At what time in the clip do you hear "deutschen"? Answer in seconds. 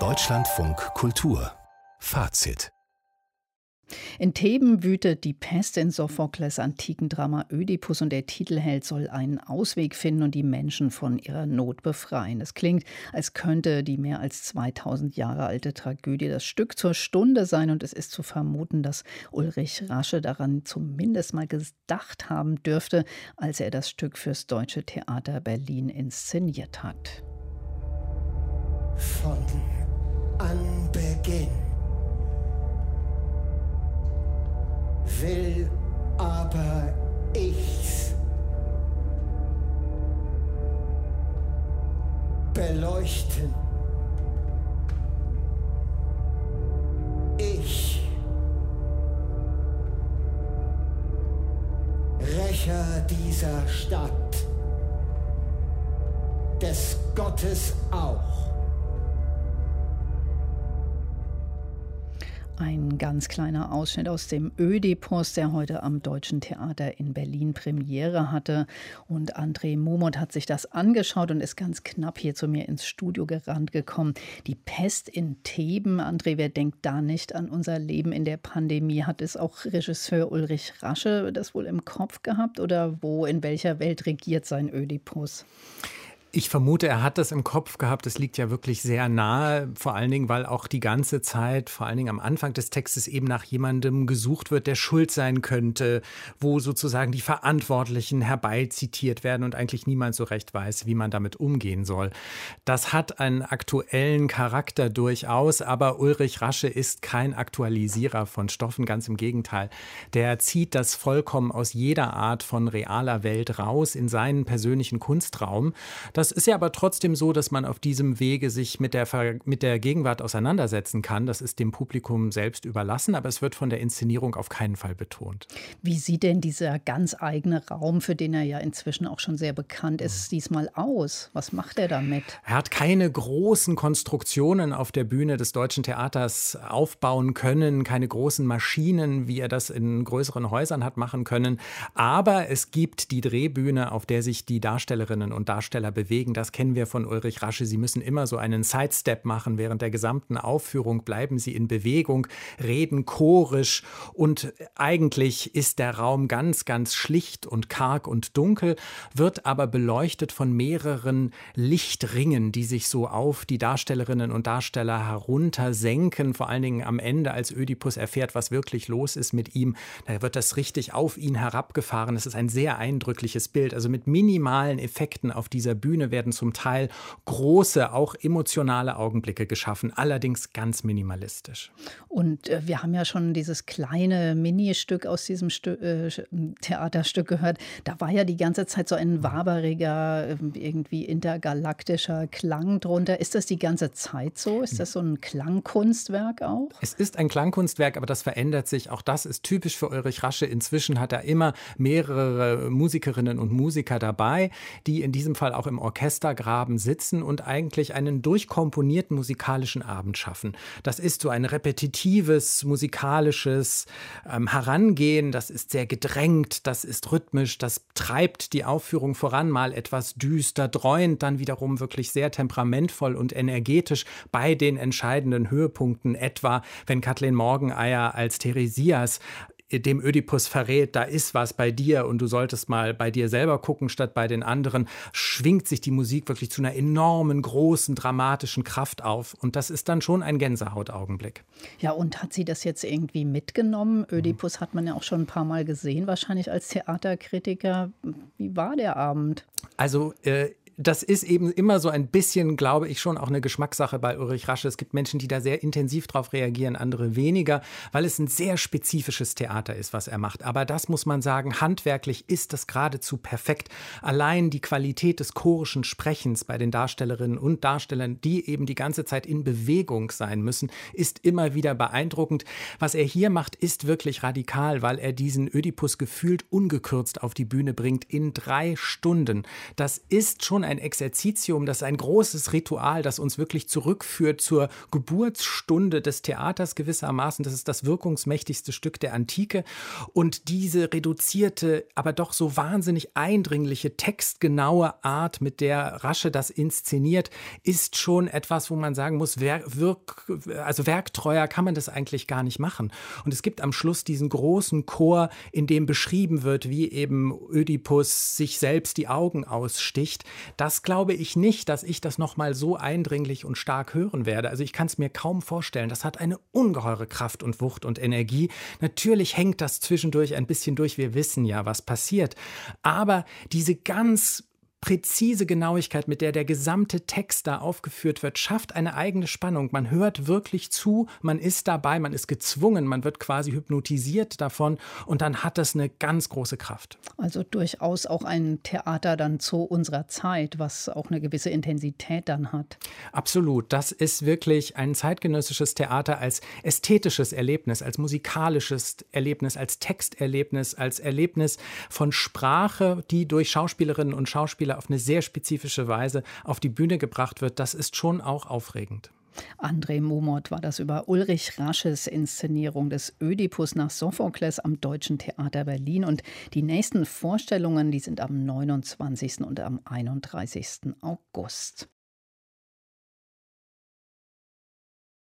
66.02-66.40, 135.52-135.82, 364.80-365.18